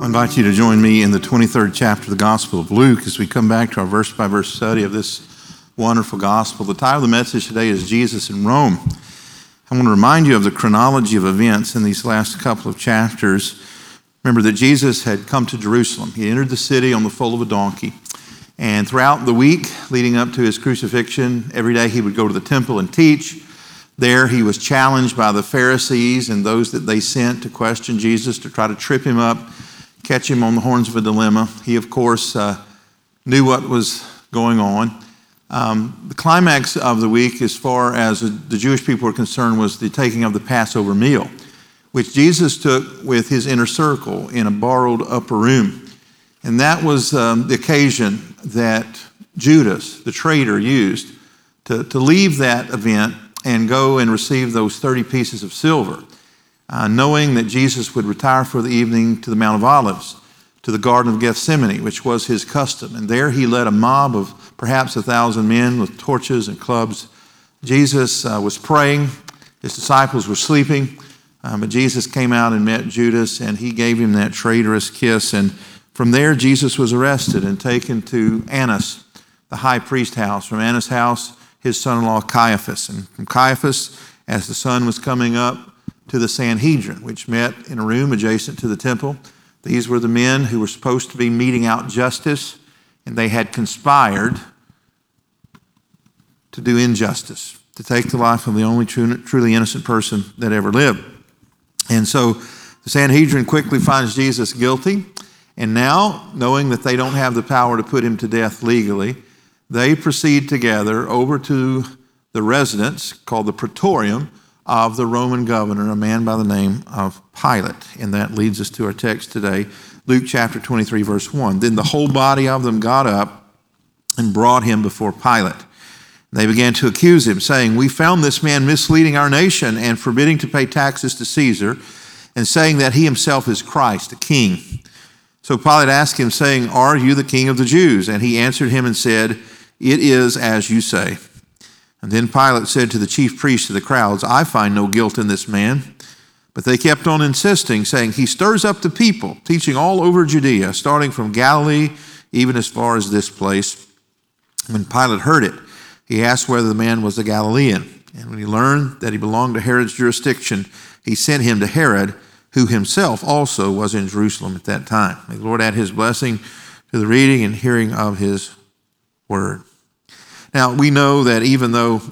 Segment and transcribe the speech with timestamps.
[0.00, 3.00] I invite you to join me in the 23rd chapter of the Gospel of Luke
[3.00, 6.64] as we come back to our verse by verse study of this wonderful gospel.
[6.64, 8.78] The title of the message today is Jesus in Rome.
[9.70, 12.78] I want to remind you of the chronology of events in these last couple of
[12.78, 13.62] chapters.
[14.24, 16.12] Remember that Jesus had come to Jerusalem.
[16.12, 17.92] He entered the city on the foal of a donkey.
[18.56, 22.32] And throughout the week leading up to his crucifixion, every day he would go to
[22.32, 23.44] the temple and teach.
[23.98, 28.38] There he was challenged by the Pharisees and those that they sent to question Jesus
[28.38, 29.36] to try to trip him up
[30.10, 31.48] catch him on the horns of a dilemma.
[31.64, 32.60] He, of course, uh,
[33.24, 34.90] knew what was going on.
[35.50, 39.78] Um, the climax of the week, as far as the Jewish people were concerned, was
[39.78, 41.30] the taking of the Passover meal,
[41.92, 45.88] which Jesus took with his inner circle in a borrowed upper room.
[46.42, 49.00] And that was um, the occasion that
[49.36, 51.14] Judas, the traitor, used
[51.66, 53.14] to, to leave that event
[53.44, 56.02] and go and receive those 30 pieces of silver
[56.70, 60.16] uh, knowing that Jesus would retire for the evening to the Mount of Olives,
[60.62, 62.94] to the Garden of Gethsemane, which was his custom.
[62.94, 67.08] And there he led a mob of perhaps a thousand men with torches and clubs.
[67.64, 69.08] Jesus uh, was praying,
[69.60, 70.98] his disciples were sleeping,
[71.42, 75.32] um, but Jesus came out and met Judas, and he gave him that traitorous kiss.
[75.32, 75.52] And
[75.92, 79.04] from there, Jesus was arrested and taken to Annas,
[79.48, 80.46] the high priest's house.
[80.46, 82.88] From Annas' house, his son in law Caiaphas.
[82.88, 83.98] And from Caiaphas,
[84.28, 85.69] as the sun was coming up,
[86.10, 89.16] to the Sanhedrin, which met in a room adjacent to the temple.
[89.62, 92.58] These were the men who were supposed to be meting out justice,
[93.06, 94.40] and they had conspired
[96.50, 100.72] to do injustice, to take the life of the only truly innocent person that ever
[100.72, 101.04] lived.
[101.88, 102.32] And so
[102.82, 105.06] the Sanhedrin quickly finds Jesus guilty,
[105.56, 109.14] and now, knowing that they don't have the power to put him to death legally,
[109.68, 111.84] they proceed together over to
[112.32, 114.32] the residence called the Praetorium
[114.70, 117.96] of the Roman governor, a man by the name of Pilate.
[117.98, 119.66] And that leads us to our text today,
[120.06, 121.58] Luke chapter 23, verse 1.
[121.58, 123.52] Then the whole body of them got up
[124.16, 125.66] and brought him before Pilate.
[126.32, 130.38] They began to accuse him, saying, We found this man misleading our nation and forbidding
[130.38, 131.76] to pay taxes to Caesar,
[132.36, 134.58] and saying that he himself is Christ, a king.
[135.42, 138.08] So Pilate asked him, saying, Are you the king of the Jews?
[138.08, 139.32] And he answered him and said,
[139.80, 141.18] It is as you say.
[142.02, 145.18] And then Pilate said to the chief priests of the crowds, I find no guilt
[145.18, 145.94] in this man.
[146.54, 150.72] But they kept on insisting, saying, He stirs up the people, teaching all over Judea,
[150.72, 151.90] starting from Galilee,
[152.32, 153.86] even as far as this place.
[154.68, 155.54] When Pilate heard it,
[156.04, 158.02] he asked whether the man was a Galilean.
[158.16, 160.66] And when he learned that he belonged to Herod's jurisdiction,
[161.04, 162.14] he sent him to Herod,
[162.54, 165.18] who himself also was in Jerusalem at that time.
[165.28, 166.40] May the Lord add his blessing
[166.90, 168.54] to the reading and hearing of his
[169.28, 169.62] word.
[170.52, 172.02] Now, we know that even though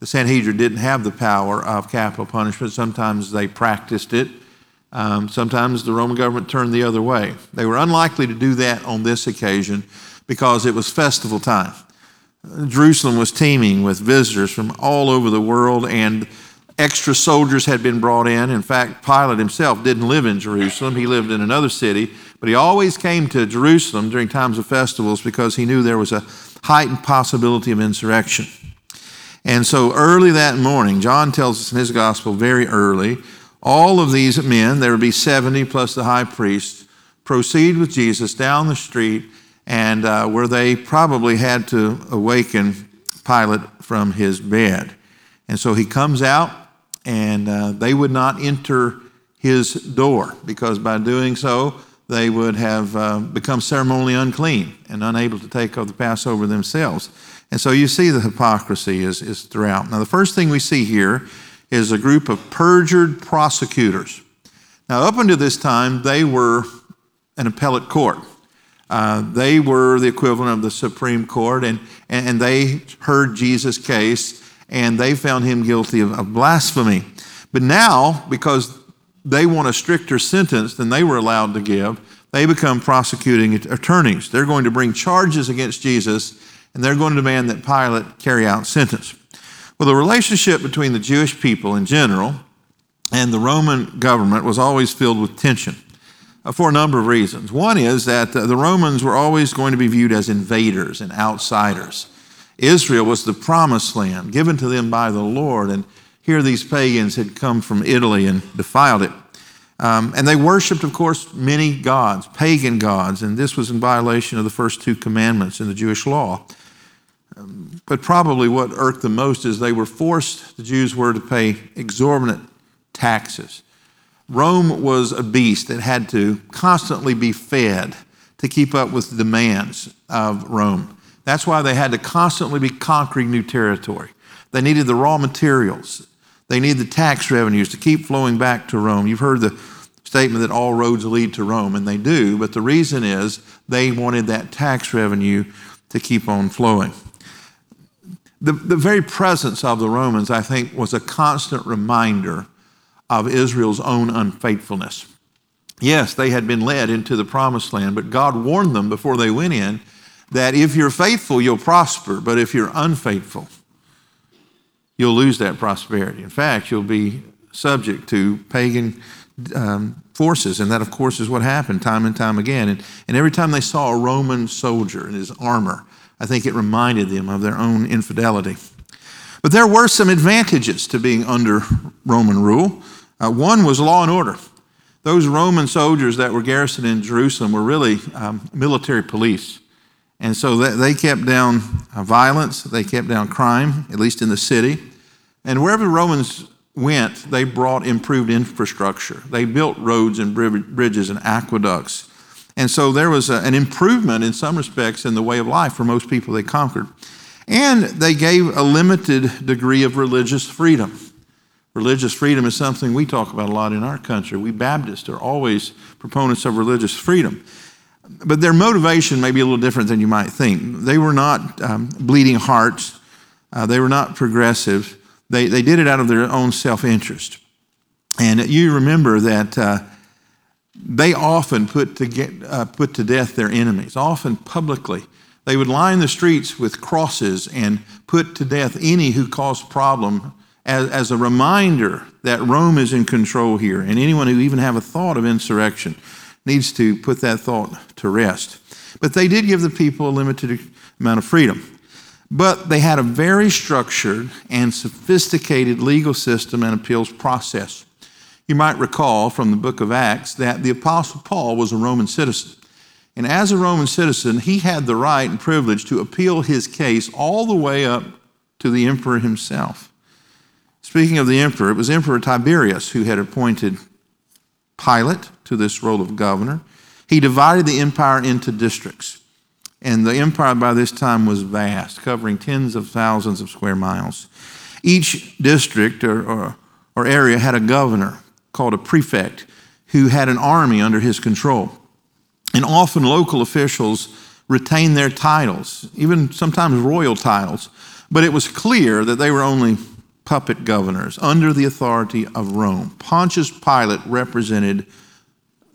[0.00, 4.28] the Sanhedrin didn't have the power of capital punishment, sometimes they practiced it.
[4.92, 7.34] Um, sometimes the Roman government turned the other way.
[7.52, 9.82] They were unlikely to do that on this occasion
[10.26, 11.72] because it was festival time.
[12.68, 16.28] Jerusalem was teeming with visitors from all over the world, and
[16.78, 18.50] extra soldiers had been brought in.
[18.50, 22.10] In fact, Pilate himself didn't live in Jerusalem, he lived in another city,
[22.44, 26.12] but he always came to Jerusalem during times of festivals because he knew there was
[26.12, 26.22] a
[26.64, 28.44] heightened possibility of insurrection.
[29.46, 33.16] And so early that morning, John tells us in his gospel very early,
[33.62, 36.86] all of these men, there would be 70 plus the high priest,
[37.24, 39.24] proceed with Jesus down the street
[39.66, 42.74] and uh, where they probably had to awaken
[43.24, 44.94] Pilate from his bed.
[45.48, 46.50] And so he comes out,
[47.06, 49.00] and uh, they would not enter
[49.38, 55.38] his door because by doing so, they would have uh, become ceremonially unclean and unable
[55.38, 57.10] to take of the Passover themselves.
[57.50, 59.90] And so you see the hypocrisy is, is throughout.
[59.90, 61.26] Now, the first thing we see here
[61.70, 64.22] is a group of perjured prosecutors.
[64.88, 66.64] Now, up until this time, they were
[67.36, 68.18] an appellate court.
[68.90, 74.44] Uh, they were the equivalent of the Supreme Court, and, and they heard Jesus' case
[74.68, 77.04] and they found him guilty of, of blasphemy.
[77.52, 78.78] But now, because
[79.24, 82.00] they want a stricter sentence than they were allowed to give,
[82.32, 84.30] they become prosecuting attorneys.
[84.30, 86.40] They're going to bring charges against Jesus
[86.74, 89.14] and they're going to demand that Pilate carry out sentence.
[89.78, 92.34] Well, the relationship between the Jewish people in general
[93.12, 95.76] and the Roman government was always filled with tension.
[96.44, 97.50] uh, for a number of reasons.
[97.50, 101.12] One is that uh, the Romans were always going to be viewed as invaders and
[101.12, 102.08] outsiders.
[102.58, 105.84] Israel was the promised land given to them by the Lord, and
[106.24, 109.12] here these pagans had come from Italy and defiled it.
[109.78, 114.38] Um, and they worshiped, of course, many gods, pagan gods, and this was in violation
[114.38, 116.46] of the first two commandments in the Jewish law.
[117.36, 121.20] Um, but probably what irked them most is they were forced, the Jews were, to
[121.20, 122.48] pay exorbitant
[122.92, 123.62] taxes.
[124.28, 127.96] Rome was a beast that had to constantly be fed
[128.38, 130.96] to keep up with the demands of Rome.
[131.24, 134.10] That's why they had to constantly be conquering new territory.
[134.52, 136.06] They needed the raw materials.
[136.48, 139.06] They need the tax revenues to keep flowing back to Rome.
[139.06, 139.58] You've heard the
[140.04, 143.90] statement that all roads lead to Rome, and they do, but the reason is they
[143.90, 145.44] wanted that tax revenue
[145.88, 146.92] to keep on flowing.
[148.40, 152.46] The, the very presence of the Romans, I think, was a constant reminder
[153.08, 155.06] of Israel's own unfaithfulness.
[155.80, 159.30] Yes, they had been led into the promised land, but God warned them before they
[159.30, 159.80] went in
[160.30, 163.48] that if you're faithful, you'll prosper, but if you're unfaithful,
[164.96, 166.22] you'll lose that prosperity.
[166.22, 169.00] In fact, you'll be subject to pagan
[169.54, 172.68] um, forces, and that, of course, is what happened time and time again.
[172.68, 175.84] And, and every time they saw a Roman soldier in his armor,
[176.20, 178.56] I think it reminded them of their own infidelity.
[179.42, 181.60] But there were some advantages to being under
[182.06, 182.82] Roman rule.
[183.20, 184.36] Uh, one was law and order.
[185.02, 189.60] Those Roman soldiers that were garrisoned in Jerusalem were really um, military police.
[190.24, 191.60] And so they kept down
[191.94, 194.82] uh, violence, they kept down crime, at least in the city.
[195.44, 199.22] And wherever the Romans went, they brought improved infrastructure.
[199.28, 202.08] They built roads and bridges and aqueducts.
[202.56, 205.74] And so there was a, an improvement in some respects in the way of life
[205.74, 206.86] for most people they conquered.
[207.46, 210.98] And they gave a limited degree of religious freedom.
[211.74, 214.38] Religious freedom is something we talk about a lot in our country.
[214.38, 217.44] We Baptists are always proponents of religious freedom.
[218.24, 220.80] But their motivation may be a little different than you might think.
[220.80, 222.98] They were not um, bleeding hearts,
[223.52, 225.00] uh, they were not progressive.
[225.30, 227.38] They, they did it out of their own self interest.
[228.20, 229.78] And you remember that uh,
[230.74, 235.02] they often put to, get, uh, put to death their enemies, often publicly.
[235.44, 240.32] They would line the streets with crosses and put to death any who caused problem
[240.64, 244.76] as, as a reminder that Rome is in control here, and anyone who even have
[244.76, 245.96] a thought of insurrection
[246.46, 248.60] needs to put that thought to rest.
[249.00, 250.58] But they did give the people a limited
[251.00, 251.78] amount of freedom.
[252.30, 257.84] But they had a very structured and sophisticated legal system and appeals process.
[258.48, 262.06] You might recall from the book of Acts that the Apostle Paul was a Roman
[262.06, 262.60] citizen.
[263.16, 267.12] And as a Roman citizen, he had the right and privilege to appeal his case
[267.14, 268.04] all the way up
[268.58, 269.92] to the emperor himself.
[270.82, 273.78] Speaking of the emperor, it was Emperor Tiberius who had appointed
[274.76, 276.60] Pilate to this role of governor.
[277.08, 279.20] He divided the empire into districts.
[279.82, 284.28] And the empire by this time was vast, covering tens of thousands of square miles.
[284.82, 286.56] Each district or, or,
[286.96, 288.20] or area had a governor
[288.52, 289.46] called a prefect
[289.88, 291.70] who had an army under his control.
[292.54, 294.08] And often local officials
[294.48, 297.68] retained their titles, even sometimes royal titles,
[298.10, 299.76] but it was clear that they were only
[300.24, 302.90] puppet governors under the authority of Rome.
[302.98, 304.86] Pontius Pilate represented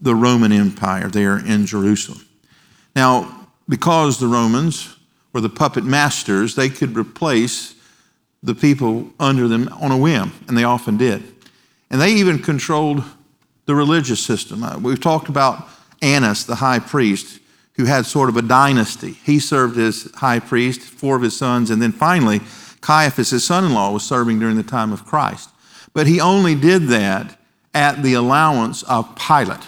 [0.01, 2.25] the Roman Empire there in Jerusalem.
[2.95, 4.95] Now, because the Romans
[5.33, 7.75] were the puppet masters, they could replace
[8.41, 11.23] the people under them on a whim, and they often did.
[11.91, 13.03] And they even controlled
[13.65, 14.63] the religious system.
[14.63, 15.67] Uh, we've talked about
[16.01, 17.39] Annas, the high priest,
[17.73, 19.11] who had sort of a dynasty.
[19.11, 22.41] He served as high priest, four of his sons, and then finally,
[22.81, 25.49] Caiaphas, his son in law, was serving during the time of Christ.
[25.93, 27.37] But he only did that
[27.73, 29.65] at the allowance of Pilate.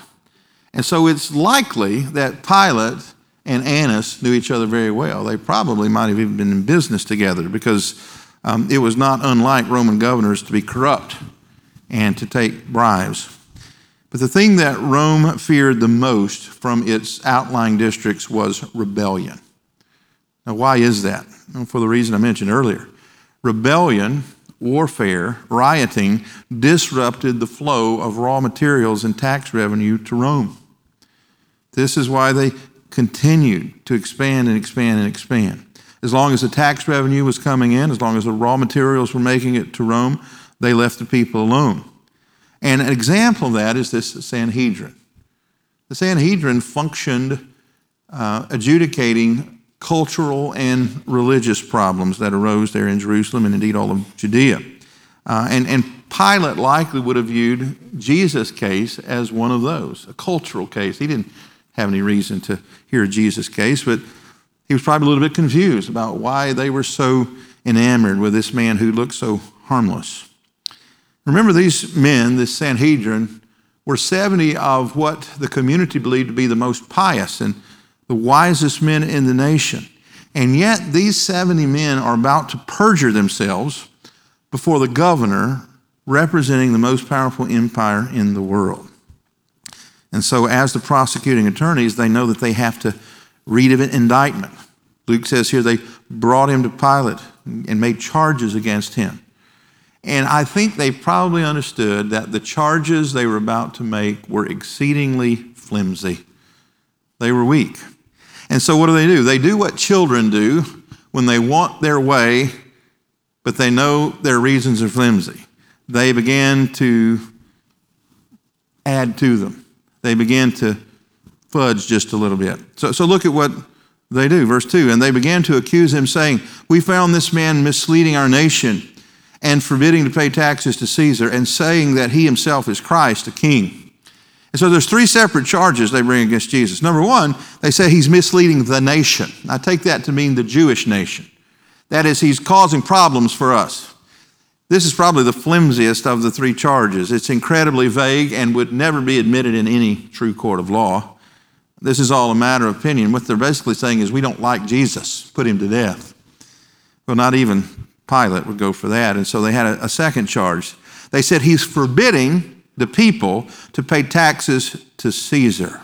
[0.74, 3.04] And so it's likely that Pilate
[3.46, 5.24] and Annas knew each other very well.
[5.24, 8.00] They probably might have even been in business together because
[8.44, 11.18] um, it was not unlike Roman governors to be corrupt
[11.90, 13.38] and to take bribes.
[14.10, 19.40] But the thing that Rome feared the most from its outlying districts was rebellion.
[20.46, 21.26] Now, why is that?
[21.54, 22.88] Well, for the reason I mentioned earlier.
[23.44, 24.24] Rebellion,
[24.60, 26.24] warfare, rioting
[26.58, 30.58] disrupted the flow of raw materials and tax revenue to Rome.
[31.74, 32.52] This is why they
[32.90, 35.66] continued to expand and expand and expand.
[36.04, 39.14] As long as the tax revenue was coming in, as long as the raw materials
[39.14, 40.24] were making it to Rome,
[40.60, 41.84] they left the people alone.
[42.62, 44.96] And an example of that is this Sanhedrin.
[45.90, 47.54] The Sanhedrin functioned
[48.10, 54.16] uh, adjudicating cultural and religious problems that arose there in Jerusalem and indeed all of
[54.16, 54.62] Judea.
[55.26, 60.14] Uh, and, and Pilate likely would have viewed Jesus' case as one of those, a
[60.14, 61.00] cultural case.
[61.00, 61.32] He didn't
[61.74, 64.00] have any reason to hear Jesus' case, but
[64.68, 67.28] he was probably a little bit confused about why they were so
[67.66, 70.30] enamored with this man who looked so harmless.
[71.26, 73.42] Remember, these men, this Sanhedrin,
[73.86, 77.56] were 70 of what the community believed to be the most pious and
[78.12, 79.88] the wisest men in the nation.
[80.36, 83.88] And yet, these 70 men are about to perjure themselves
[84.52, 85.62] before the governor
[86.06, 88.90] representing the most powerful empire in the world.
[90.12, 92.94] And so, as the prosecuting attorneys, they know that they have to
[93.46, 94.52] read of an indictment.
[95.08, 95.78] Luke says here they
[96.10, 99.24] brought him to Pilate and made charges against him.
[100.04, 104.46] And I think they probably understood that the charges they were about to make were
[104.46, 106.26] exceedingly flimsy.
[107.22, 107.78] They were weak.
[108.52, 109.24] And so, what do they do?
[109.24, 110.66] They do what children do
[111.12, 112.50] when they want their way,
[113.46, 115.46] but they know their reasons are flimsy.
[115.88, 117.20] They begin to
[118.86, 119.66] add to them,
[120.02, 120.76] they begin to
[121.48, 122.60] fudge just a little bit.
[122.76, 123.52] So, so look at what
[124.10, 124.46] they do.
[124.46, 128.28] Verse 2 And they began to accuse him, saying, We found this man misleading our
[128.28, 128.82] nation
[129.42, 133.32] and forbidding to pay taxes to Caesar, and saying that he himself is Christ, a
[133.32, 133.91] king.
[134.54, 136.82] And so there's three separate charges they bring against Jesus.
[136.82, 139.32] Number one, they say he's misleading the nation.
[139.50, 141.26] I take that to mean the Jewish nation.
[141.90, 143.94] That is, he's causing problems for us.
[144.70, 147.12] This is probably the flimsiest of the three charges.
[147.12, 151.18] It's incredibly vague and would never be admitted in any true court of law.
[151.82, 153.12] This is all a matter of opinion.
[153.12, 156.14] What they're basically saying is, we don't like Jesus, put him to death.
[157.08, 157.64] Well, not even
[158.08, 159.16] Pilate would go for that.
[159.16, 160.76] And so they had a, a second charge.
[161.12, 165.80] They said he's forbidding the people to pay taxes to Caesar.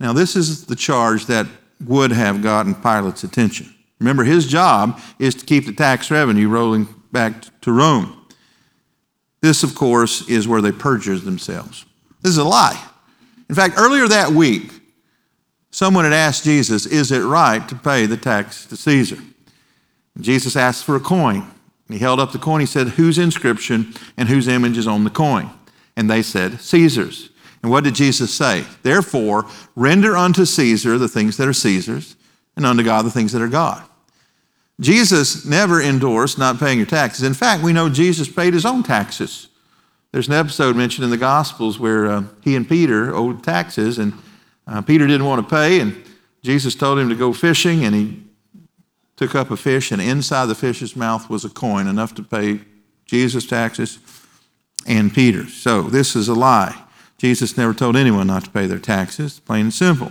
[0.00, 1.46] Now, this is the charge that
[1.86, 3.72] would have gotten Pilate's attention.
[3.98, 8.16] Remember, his job is to keep the tax revenue rolling back to Rome.
[9.42, 11.84] This, of course, is where they perjured themselves.
[12.22, 12.82] This is a lie.
[13.50, 14.72] In fact, earlier that week,
[15.70, 19.18] someone had asked Jesus, Is it right to pay the tax to Caesar?
[20.18, 21.46] Jesus asked for a coin.
[21.90, 22.60] He held up the coin.
[22.60, 25.50] He said, Whose inscription and whose image is on the coin?
[25.96, 27.30] And they said, Caesar's.
[27.62, 28.64] And what did Jesus say?
[28.82, 32.16] Therefore, render unto Caesar the things that are Caesar's,
[32.56, 33.82] and unto God the things that are God.
[34.80, 37.22] Jesus never endorsed not paying your taxes.
[37.22, 39.48] In fact, we know Jesus paid his own taxes.
[40.12, 44.14] There's an episode mentioned in the Gospels where uh, he and Peter owed taxes, and
[44.66, 46.02] uh, Peter didn't want to pay, and
[46.42, 48.22] Jesus told him to go fishing, and he
[49.16, 52.60] took up a fish, and inside the fish's mouth was a coin, enough to pay
[53.04, 53.98] Jesus' taxes
[54.86, 55.46] and Peter.
[55.46, 56.84] So this is a lie.
[57.18, 60.10] Jesus never told anyone not to pay their taxes, plain and simple.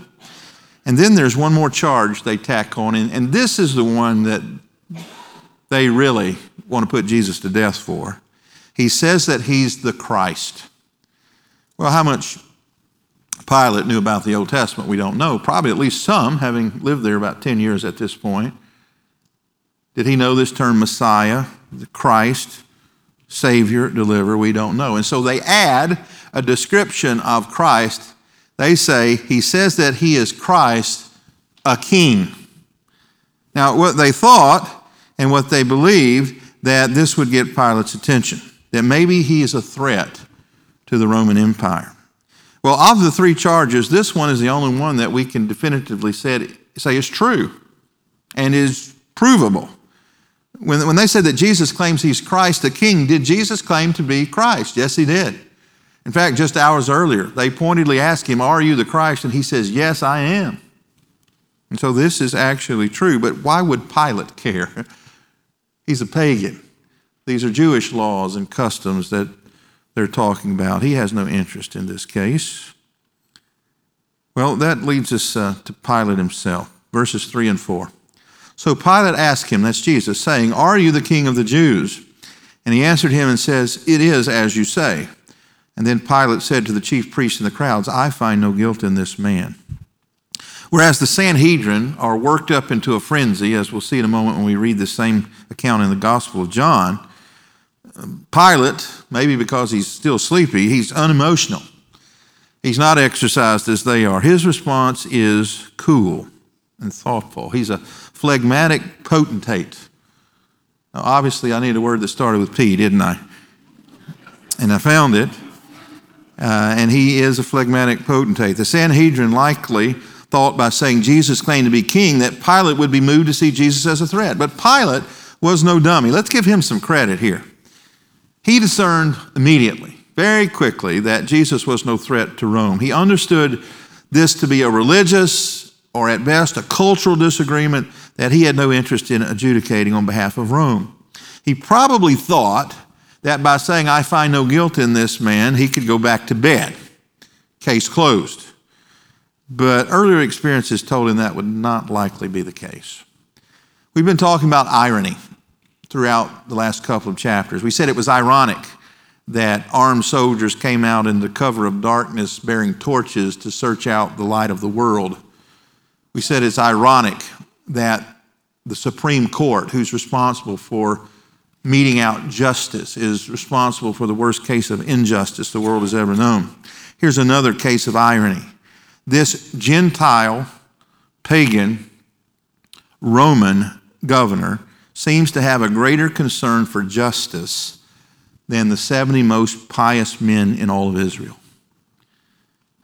[0.85, 4.23] And then there's one more charge they tack on, and, and this is the one
[4.23, 4.41] that
[5.69, 8.21] they really want to put Jesus to death for.
[8.75, 10.67] He says that he's the Christ.
[11.77, 12.38] Well, how much
[13.47, 15.39] Pilate knew about the Old Testament, we don't know.
[15.39, 18.53] Probably at least some, having lived there about 10 years at this point.
[19.95, 22.63] Did he know this term Messiah, the Christ,
[23.29, 24.38] Savior, Deliverer?
[24.38, 24.98] We don't know.
[24.98, 25.98] And so they add
[26.33, 28.13] a description of Christ.
[28.57, 31.09] They say, He says that He is Christ,
[31.63, 32.27] a king.
[33.55, 34.83] Now, what they thought
[35.17, 39.62] and what they believed that this would get Pilate's attention, that maybe he is a
[39.62, 40.21] threat
[40.88, 41.95] to the Roman Empire.
[42.63, 46.12] Well, of the three charges, this one is the only one that we can definitively
[46.12, 47.51] say, say is true
[48.36, 49.69] and is provable.
[50.59, 54.03] When, when they said that Jesus claims he's Christ the King, did Jesus claim to
[54.03, 54.75] be Christ?
[54.75, 55.39] Yes, he did.
[56.05, 59.23] In fact, just hours earlier, they pointedly asked him, Are you the Christ?
[59.23, 60.59] And he says, Yes, I am.
[61.69, 64.85] And so this is actually true, but why would Pilate care?
[65.85, 66.61] He's a pagan.
[67.25, 69.29] These are Jewish laws and customs that
[69.93, 70.81] they're talking about.
[70.81, 72.73] He has no interest in this case.
[74.35, 77.91] Well, that leads us uh, to Pilate himself, verses 3 and 4.
[78.59, 82.05] So Pilate asked him, that's Jesus, saying, Are you the king of the Jews?
[82.65, 85.07] And he answered him and says, It is as you say.
[85.77, 88.83] And then Pilate said to the chief priests and the crowds, I find no guilt
[88.83, 89.55] in this man.
[90.69, 94.35] Whereas the Sanhedrin are worked up into a frenzy, as we'll see in a moment
[94.35, 97.07] when we read the same account in the Gospel of John,
[98.29, 101.61] Pilate, maybe because he's still sleepy, he's unemotional.
[102.61, 104.19] He's not exercised as they are.
[104.19, 106.27] His response is cool
[106.81, 107.50] and thoughtful.
[107.50, 109.89] He's a phlegmatic potentate.
[110.93, 113.19] Now, obviously, I need a word that started with P, didn't I?
[114.59, 115.29] And I found it.
[116.38, 118.55] Uh, and he is a phlegmatic potentate.
[118.55, 123.01] The Sanhedrin likely thought by saying Jesus claimed to be king that Pilate would be
[123.01, 124.38] moved to see Jesus as a threat.
[124.38, 125.03] But Pilate
[125.41, 126.12] was no dummy.
[126.12, 127.43] Let's give him some credit here.
[128.43, 132.79] He discerned immediately, very quickly, that Jesus was no threat to Rome.
[132.79, 133.63] He understood
[134.12, 138.72] this to be a religious or at best a cultural disagreement that he had no
[138.72, 140.96] interest in adjudicating on behalf of Rome.
[141.43, 142.75] He probably thought
[143.22, 146.36] that by saying, I find no guilt in this man, he could go back to
[146.36, 146.74] bed.
[147.60, 148.46] Case closed.
[149.50, 153.03] But earlier experiences told him that would not likely be the case.
[153.93, 155.17] We've been talking about irony
[155.89, 157.63] throughout the last couple of chapters.
[157.63, 158.60] We said it was ironic
[159.27, 164.17] that armed soldiers came out in the cover of darkness bearing torches to search out
[164.17, 165.17] the light of the world.
[166.13, 167.21] We said it's ironic
[167.67, 168.05] that
[168.65, 171.01] the Supreme Court, who's responsible for
[171.63, 176.15] meting out justice, is responsible for the worst case of injustice the world has ever
[176.15, 176.55] known.
[176.97, 178.41] Here's another case of irony.
[179.05, 180.47] This Gentile,
[181.23, 181.89] pagan,
[183.01, 184.59] Roman governor
[184.93, 187.79] seems to have a greater concern for justice
[188.47, 191.37] than the 70 most pious men in all of Israel.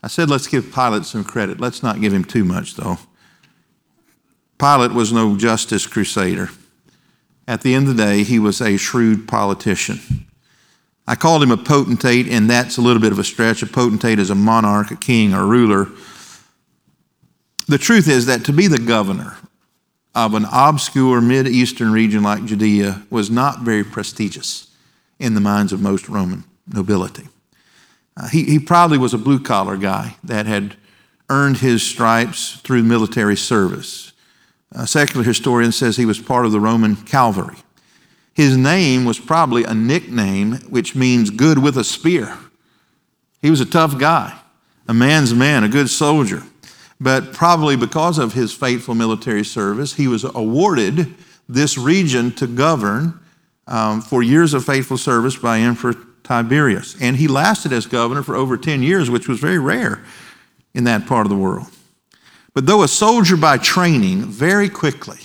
[0.02, 1.60] I said, let's give Pilate some credit.
[1.60, 2.98] Let's not give him too much, though.
[4.58, 6.50] Pilate was no justice crusader.
[7.48, 10.26] At the end of the day, he was a shrewd politician.
[11.06, 13.62] I called him a potentate, and that's a little bit of a stretch.
[13.62, 15.88] A potentate is a monarch, a king, or ruler.
[17.68, 19.36] The truth is that to be the governor
[20.14, 24.68] of an obscure Mid-Eastern region like Judea was not very prestigious
[25.18, 27.28] in the minds of most Roman nobility.
[28.16, 30.76] Uh, he, he probably was a blue collar guy that had
[31.28, 34.12] earned his stripes through military service.
[34.72, 37.56] A secular historian says he was part of the Roman cavalry.
[38.34, 42.36] His name was probably a nickname which means good with a spear.
[43.40, 44.38] He was a tough guy,
[44.88, 46.42] a man's man, a good soldier.
[47.00, 51.14] But probably because of his faithful military service, he was awarded
[51.48, 53.20] this region to govern
[53.66, 57.00] um, for years of faithful service by Emperor Tiberius.
[57.00, 60.02] And he lasted as governor for over 10 years, which was very rare
[60.74, 61.68] in that part of the world.
[62.56, 65.18] But though a soldier by training, very quickly,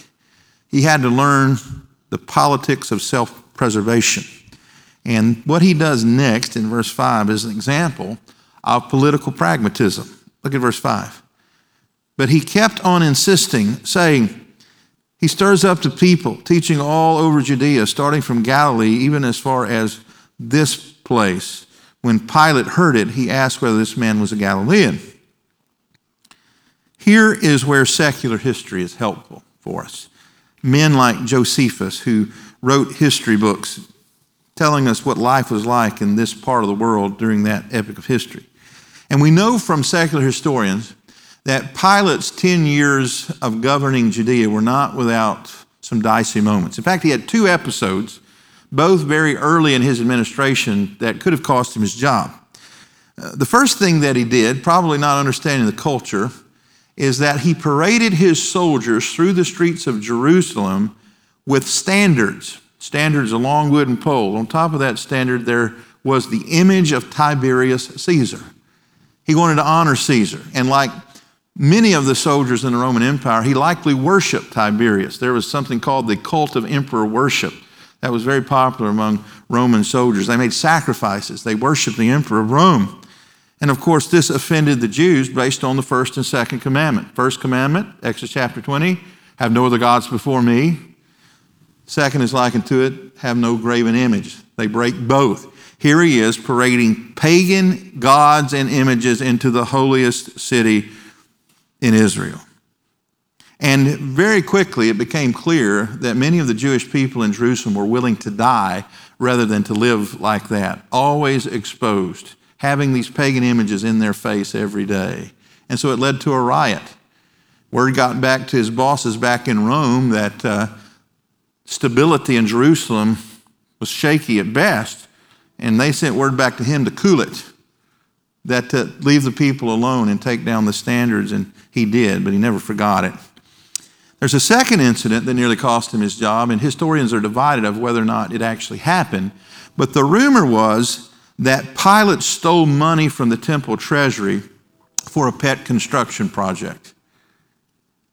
[0.68, 1.56] he had to learn
[2.10, 4.26] the politics of self preservation.
[5.06, 8.18] And what he does next in verse 5 is an example
[8.66, 10.14] of political pragmatism.
[10.44, 11.24] Look at verse 5.
[12.18, 14.48] But he kept on insisting, saying,
[15.18, 19.66] He stirs up the people, teaching all over Judea, starting from Galilee, even as far
[19.66, 20.02] as
[20.38, 21.66] this place.
[22.02, 25.00] When Pilate heard it, he asked whether this man was a Galilean.
[27.02, 30.08] Here is where secular history is helpful for us.
[30.62, 32.28] Men like Josephus, who
[32.62, 33.80] wrote history books
[34.56, 37.98] telling us what life was like in this part of the world during that epoch
[37.98, 38.46] of history.
[39.10, 40.94] And we know from secular historians
[41.44, 46.78] that Pilate's 10 years of governing Judea were not without some dicey moments.
[46.78, 48.20] In fact, he had two episodes,
[48.72, 52.32] both very early in his administration, that could have cost him his job.
[53.18, 56.30] Uh, the first thing that he did, probably not understanding the culture,
[57.02, 60.96] is that he paraded his soldiers through the streets of Jerusalem
[61.48, 64.38] with standards, standards, a long wooden pole.
[64.38, 68.44] On top of that standard, there was the image of Tiberius Caesar.
[69.24, 70.42] He wanted to honor Caesar.
[70.54, 70.92] And like
[71.58, 75.18] many of the soldiers in the Roman Empire, he likely worshiped Tiberius.
[75.18, 77.56] There was something called the cult of emperor worship
[78.02, 80.28] that was very popular among Roman soldiers.
[80.28, 83.01] They made sacrifices, they worshiped the emperor of Rome.
[83.62, 87.14] And of course, this offended the Jews based on the first and second commandment.
[87.14, 89.00] First commandment, Exodus chapter 20,
[89.36, 90.80] have no other gods before me.
[91.86, 94.38] Second is likened to it, have no graven image.
[94.56, 95.48] They break both.
[95.78, 100.90] Here he is parading pagan gods and images into the holiest city
[101.82, 102.40] in Israel.
[103.60, 107.86] And very quickly it became clear that many of the Jewish people in Jerusalem were
[107.86, 108.86] willing to die
[109.20, 114.54] rather than to live like that, always exposed having these pagan images in their face
[114.54, 115.32] every day.
[115.68, 116.84] And so it led to a riot.
[117.72, 120.68] Word got back to his bosses back in Rome that uh,
[121.66, 123.18] stability in Jerusalem
[123.80, 125.08] was shaky at best,
[125.58, 127.46] and they sent word back to him to cool it,
[128.46, 132.32] that to leave the people alone and take down the standards, and he did, but
[132.32, 133.14] he never forgot it.
[134.20, 137.80] There's a second incident that nearly cost him his job, and historians are divided of
[137.80, 139.32] whether or not it actually happened.
[139.76, 141.11] But the rumor was
[141.42, 144.44] that Pilate stole money from the temple treasury
[145.06, 146.94] for a pet construction project.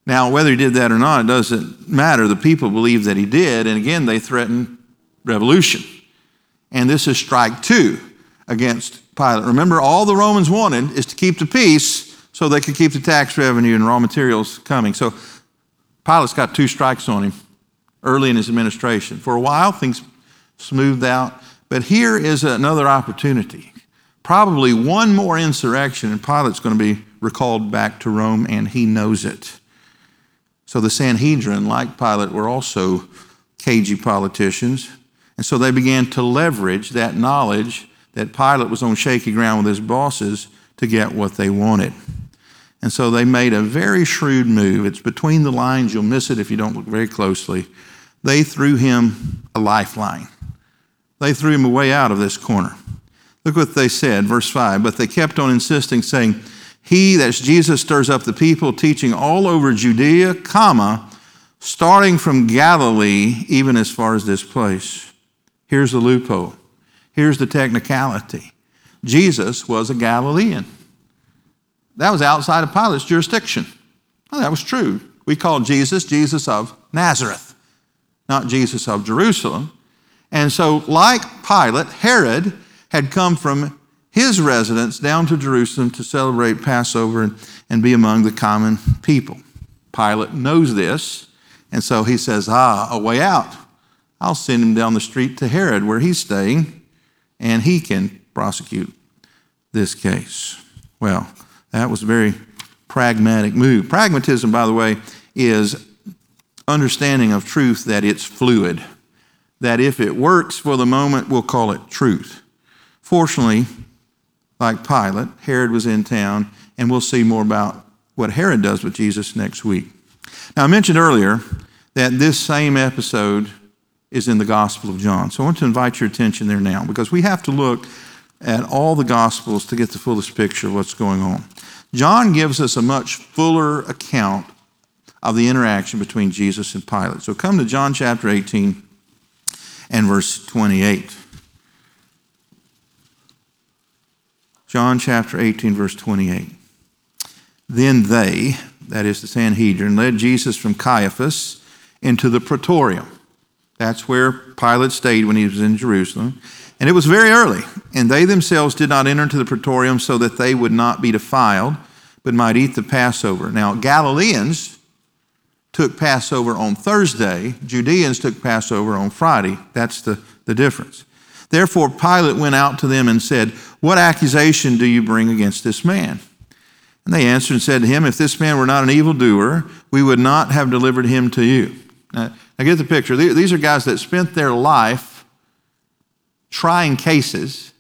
[0.07, 2.27] Now, whether he did that or not, it doesn't matter.
[2.27, 4.79] The people believe that he did, and again, they threatened
[5.27, 5.83] revolution.
[6.73, 7.99] And this is strike two
[8.49, 9.45] against Pilate.
[9.45, 13.01] Remember, all the Romans wanted is to keep the peace so they could keep the
[13.01, 14.95] tax revenue and raw materials coming.
[14.95, 15.13] So
[16.05, 17.33] Pilate's got two strikes on him
[18.03, 19.19] early in his administration.
[19.19, 20.01] For a while, things
[20.57, 21.43] smoothed out.
[21.69, 23.73] But here is another opportunity.
[24.23, 28.87] Probably one more insurrection, and Pilate's going to be recalled back to Rome, and he
[28.87, 29.61] knows it.
[30.67, 33.09] So the Sanhedrin, like Pilate, were also
[33.59, 34.91] cagey politicians.
[35.37, 39.69] And so they began to leverage that knowledge that Pilate was on shaky ground with
[39.69, 41.93] his bosses to get what they wanted.
[42.83, 44.87] And so they made a very shrewd move.
[44.87, 47.67] It's between the lines, you'll miss it if you don't look very closely.
[48.23, 50.29] They threw him a lifeline.
[51.21, 52.77] They threw him away out of this corner.
[53.45, 54.83] Look what they said, verse 5.
[54.83, 56.41] But they kept on insisting, saying,
[56.83, 61.11] He, that's Jesus, stirs up the people, teaching all over Judea, comma,
[61.61, 65.13] starting from Galilee, even as far as this place.
[65.67, 66.55] Here's the loophole.
[67.13, 68.53] Here's the technicality.
[69.05, 70.65] Jesus was a Galilean.
[71.97, 73.67] That was outside of Pilate's jurisdiction.
[74.31, 75.01] Well, that was true.
[75.27, 77.55] We call Jesus Jesus of Nazareth,
[78.29, 79.73] not Jesus of Jerusalem.
[80.31, 82.53] And so, like Pilate, Herod
[82.91, 83.79] had come from
[84.11, 87.37] his residence down to Jerusalem to celebrate Passover and,
[87.71, 89.39] and be among the common people.
[89.93, 91.29] Pilate knows this,
[91.73, 93.55] and so he says, Ah, a way out.
[94.21, 96.83] I'll send him down the street to Herod where he's staying,
[97.39, 98.93] and he can prosecute
[99.73, 100.63] this case.
[101.01, 101.29] Well,
[101.71, 102.35] that was a very
[102.89, 103.89] pragmatic move.
[103.89, 104.97] Pragmatism, by the way,
[105.35, 105.87] is
[106.67, 108.83] understanding of truth that it's fluid,
[109.61, 112.43] that if it works for the moment, we'll call it truth.
[113.01, 113.67] Fortunately,
[114.61, 118.95] like Pilate, Herod was in town, and we'll see more about what Herod does with
[118.95, 119.87] Jesus next week.
[120.57, 121.41] Now, I mentioned earlier
[121.95, 123.51] that this same episode
[124.11, 125.31] is in the Gospel of John.
[125.31, 127.87] So I want to invite your attention there now because we have to look
[128.41, 131.45] at all the Gospels to get the fullest picture of what's going on.
[131.95, 134.47] John gives us a much fuller account
[135.23, 137.23] of the interaction between Jesus and Pilate.
[137.23, 138.83] So come to John chapter 18
[139.91, 141.17] and verse 28.
[144.67, 146.51] John chapter 18, verse 28.
[147.69, 151.65] Then they, that is the Sanhedrin, led Jesus from Caiaphas
[152.03, 153.09] into the praetorium.
[153.79, 156.41] That's where Pilate stayed when he was in Jerusalem.
[156.81, 157.63] And it was very early,
[157.95, 161.11] and they themselves did not enter into the praetorium so that they would not be
[161.11, 161.75] defiled,
[162.23, 163.51] but might eat the Passover.
[163.51, 164.78] Now, Galileans
[165.79, 169.57] took Passover on Thursday, Judeans took Passover on Friday.
[169.75, 171.05] That's the, the difference.
[171.51, 175.85] Therefore, Pilate went out to them and said, What accusation do you bring against this
[175.85, 176.19] man?
[177.05, 180.03] And they answered and said to him, If this man were not an evildoer, we
[180.03, 181.77] would not have delivered him to you.
[182.13, 183.15] Now, now get the picture.
[183.15, 185.25] These are guys that spent their life
[186.51, 187.73] trying cases,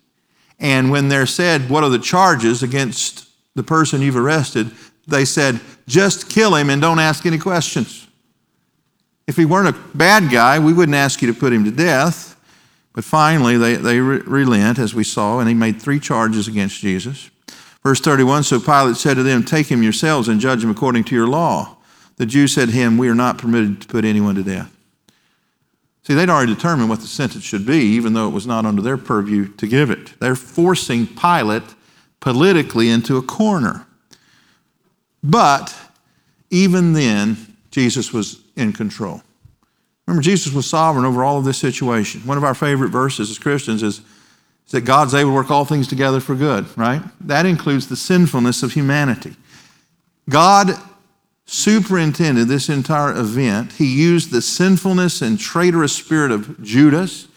[0.60, 4.70] and when they're said, What are the charges against the person you've arrested?
[5.08, 8.06] They said, Just kill him and don't ask any questions.
[9.26, 12.36] If he weren't a bad guy, we wouldn't ask you to put him to death.
[12.94, 16.80] But finally, they, they re- relent, as we saw, and he made three charges against
[16.80, 17.30] Jesus.
[17.82, 21.14] Verse 31 So Pilate said to them, Take him yourselves and judge him according to
[21.14, 21.76] your law.
[22.16, 24.74] The Jews said to him, We are not permitted to put anyone to death.
[26.02, 28.80] See, they'd already determined what the sentence should be, even though it was not under
[28.80, 30.18] their purview to give it.
[30.20, 31.74] They're forcing Pilate
[32.20, 33.86] politically into a corner.
[35.22, 35.74] But
[36.50, 39.22] even then, Jesus was in control.
[40.06, 42.22] Remember, Jesus was sovereign over all of this situation.
[42.22, 43.98] One of our favorite verses as Christians is,
[44.66, 47.02] is that God's able to work all things together for good, right?
[47.20, 49.36] That includes the sinfulness of humanity.
[50.28, 50.70] God
[51.44, 53.72] superintended this entire event.
[53.72, 57.28] He used the sinfulness and traitorous spirit of Judas.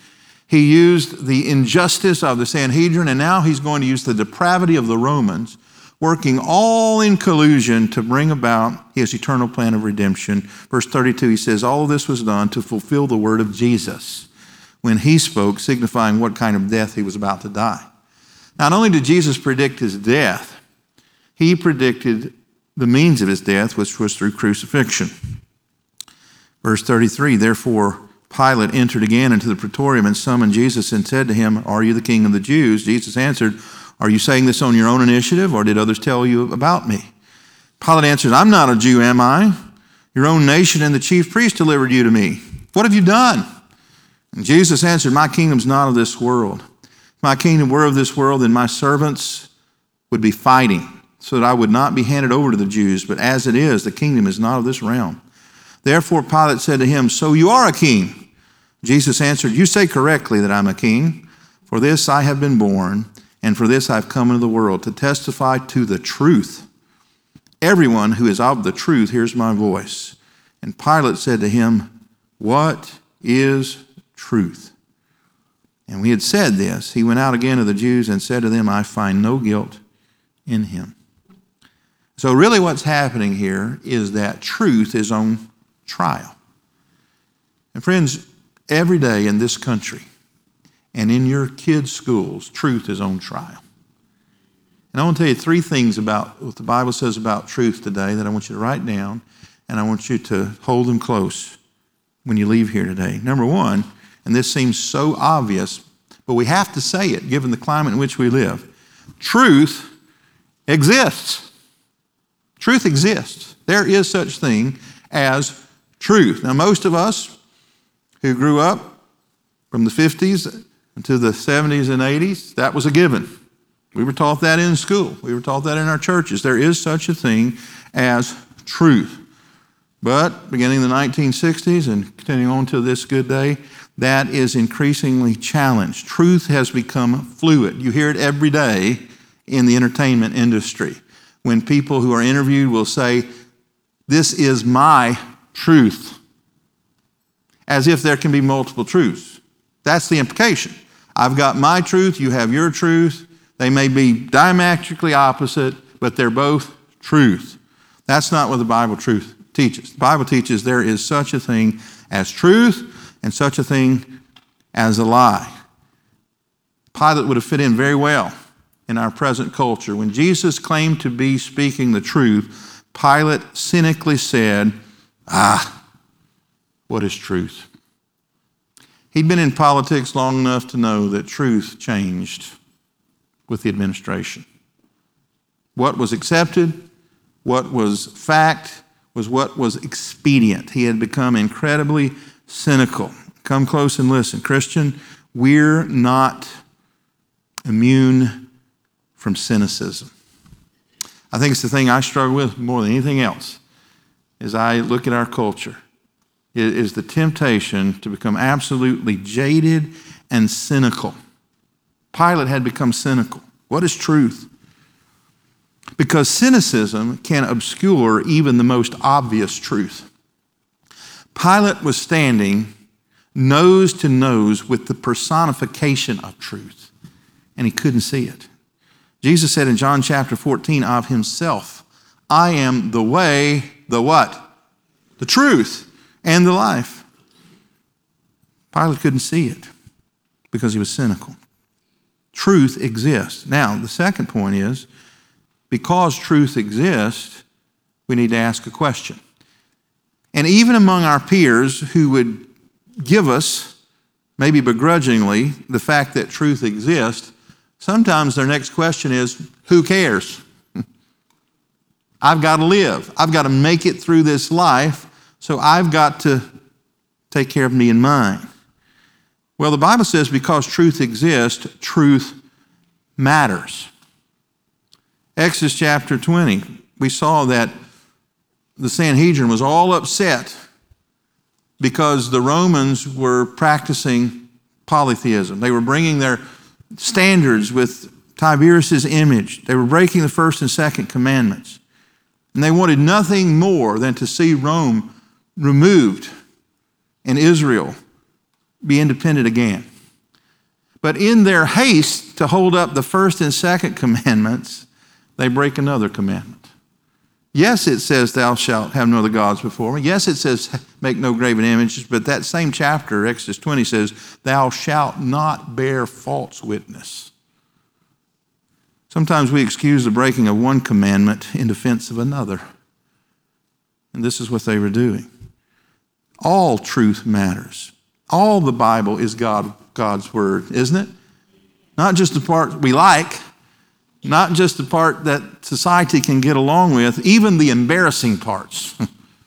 [0.48, 4.76] He used the injustice of the Sanhedrin, and now he's going to use the depravity
[4.76, 5.58] of the Romans,
[6.02, 10.42] working all in collusion to bring about his eternal plan of redemption.
[10.70, 14.28] Verse 32, he says, All of this was done to fulfill the word of Jesus
[14.82, 17.86] when he spoke, signifying what kind of death he was about to die.
[18.58, 20.60] Not only did Jesus predict his death,
[21.36, 22.34] he predicted
[22.76, 25.10] the means of his death, which was through crucifixion.
[26.64, 31.34] Verse 33 Therefore, Pilate entered again into the praetorium and summoned Jesus and said to
[31.34, 32.86] him, Are you the king of the Jews?
[32.86, 33.60] Jesus answered,
[34.02, 37.06] Are you saying this on your own initiative, or did others tell you about me?
[37.80, 39.56] Pilate answered, I'm not a Jew, am I?
[40.16, 42.42] Your own nation and the chief priest delivered you to me.
[42.74, 43.46] What have you done?
[44.36, 46.64] And Jesus answered, My kingdom's not of this world.
[46.84, 49.50] If my kingdom were of this world, then my servants
[50.10, 50.88] would be fighting
[51.20, 53.06] so that I would not be handed over to the Jews.
[53.06, 55.22] But as it is, the kingdom is not of this realm.
[55.84, 58.32] Therefore, Pilate said to him, So you are a king.
[58.84, 61.28] Jesus answered, You say correctly that I'm a king.
[61.66, 63.06] For this I have been born,
[63.44, 66.68] and for this I've come into the world, to testify to the truth.
[67.62, 70.16] Everyone who is of the truth hears my voice.
[70.62, 73.84] And Pilate said to him, What is
[74.16, 74.72] truth?
[75.88, 76.94] And we had said this.
[76.94, 79.80] He went out again to the Jews and said to them, I find no guilt
[80.48, 80.96] in him.
[82.18, 85.50] So, really, what's happening here is that truth is on
[85.86, 86.36] trial.
[87.74, 88.28] And, friends,
[88.70, 90.04] every day in this country
[90.94, 93.64] and in your kids' schools, truth is on trial.
[94.94, 97.82] And I want to tell you three things about what the Bible says about truth
[97.82, 99.22] today that I want you to write down
[99.70, 101.58] and I want you to hold them close
[102.26, 103.20] when you leave here today.
[103.24, 103.86] Number one,
[104.26, 105.80] and this seems so obvious,
[106.26, 108.68] but we have to say it given the climate in which we live
[109.20, 109.90] truth
[110.68, 111.52] exists.
[112.60, 113.56] Truth exists.
[113.66, 114.78] There is such thing
[115.10, 115.66] as
[116.00, 116.44] truth.
[116.44, 117.38] Now, most of us
[118.22, 118.80] who grew up
[119.70, 123.30] from the 50s into the 70s and 80s, that was a given.
[123.94, 125.18] We were taught that in school.
[125.22, 126.44] We were taught that in our churches.
[126.44, 127.58] There is such a thing
[127.94, 129.18] as truth.
[130.04, 133.58] But beginning in the 1960s and continuing on to this good day,
[133.98, 136.08] that is increasingly challenged.
[136.08, 137.82] Truth has become fluid.
[137.82, 139.00] You hear it every day
[139.46, 140.96] in the entertainment industry
[141.44, 143.28] when people who are interviewed will say,
[144.08, 145.20] This is my
[145.54, 146.18] truth,
[147.68, 149.40] as if there can be multiple truths.
[149.84, 150.74] That's the implication.
[151.16, 153.28] I've got my truth, you have your truth.
[153.58, 157.58] They may be diametrically opposite, but they're both truth.
[158.08, 159.94] That's not what the Bible truth teaches.
[159.94, 164.20] The Bible teaches there is such a thing as truth and such a thing
[164.74, 165.52] as a lie.
[166.94, 168.34] Pilate would have fit in very well
[168.88, 169.96] in our present culture.
[169.96, 174.74] When Jesus claimed to be speaking the truth, Pilate cynically said,
[175.28, 175.86] Ah,
[176.88, 177.71] what is truth?
[179.12, 182.54] He'd been in politics long enough to know that truth changed
[183.50, 184.46] with the administration.
[185.76, 186.90] What was accepted,
[187.44, 190.70] what was fact, was what was expedient.
[190.72, 192.12] He had become incredibly
[192.48, 193.12] cynical.
[193.44, 194.40] Come close and listen.
[194.40, 195.00] Christian,
[195.36, 196.48] we're not
[197.66, 198.50] immune
[199.14, 200.10] from cynicism.
[201.34, 203.60] I think it's the thing I struggle with more than anything else
[204.40, 205.78] as I look at our culture
[206.54, 209.88] is the temptation to become absolutely jaded
[210.30, 211.16] and cynical.
[212.14, 213.42] Pilate had become cynical.
[213.68, 214.50] What is truth?
[215.98, 220.10] Because cynicism can obscure even the most obvious truth.
[221.34, 222.74] Pilate was standing
[223.34, 226.92] nose to nose with the personification of truth,
[227.56, 228.50] and he couldn't see it.
[229.22, 231.86] Jesus said in John chapter 14 of himself,
[232.30, 234.42] I am the way, the what?
[235.20, 235.91] The truth
[236.24, 237.04] and the life.
[238.72, 239.68] Pilate couldn't see it
[240.52, 241.36] because he was cynical.
[242.32, 243.46] Truth exists.
[243.46, 244.88] Now, the second point is
[245.70, 247.44] because truth exists,
[248.08, 249.20] we need to ask a question.
[250.34, 252.46] And even among our peers who would
[253.04, 253.82] give us,
[254.38, 257.32] maybe begrudgingly, the fact that truth exists,
[257.80, 260.42] sometimes their next question is who cares?
[262.22, 263.12] I've got to live.
[263.18, 265.06] I've got to make it through this life,
[265.42, 266.40] so I've got to
[267.32, 268.48] take care of me and mine.
[269.58, 272.40] Well, the Bible says because truth exists, truth
[273.18, 273.90] matters.
[275.36, 276.62] Exodus chapter 20,
[277.00, 277.70] we saw that
[278.78, 280.56] the Sanhedrin was all upset
[281.80, 284.48] because the Romans were practicing
[284.86, 285.60] polytheism.
[285.60, 286.40] They were bringing their
[286.98, 289.64] standards with Tiberius's image.
[289.66, 291.80] They were breaking the first and second commandments.
[292.54, 295.16] And they wanted nothing more than to see Rome
[295.62, 296.30] removed
[297.24, 297.96] and Israel
[298.86, 299.86] be independent again.
[301.02, 304.88] But in their haste to hold up the first and second commandments,
[305.38, 306.68] they break another commandment.
[307.54, 310.02] Yes, it says, Thou shalt have no other gods before me.
[310.02, 310.70] Yes, it says,
[311.02, 312.06] Make no graven images.
[312.06, 317.32] But that same chapter, Exodus 20, says, Thou shalt not bear false witness.
[319.10, 322.62] Sometimes we excuse the breaking of one commandment in defense of another.
[324.14, 325.30] And this is what they were doing.
[326.42, 327.92] All truth matters.
[328.30, 331.10] All the Bible is God, God's word, isn't it?
[331.98, 333.40] Not just the part we like,
[334.24, 338.96] not just the part that society can get along with, even the embarrassing parts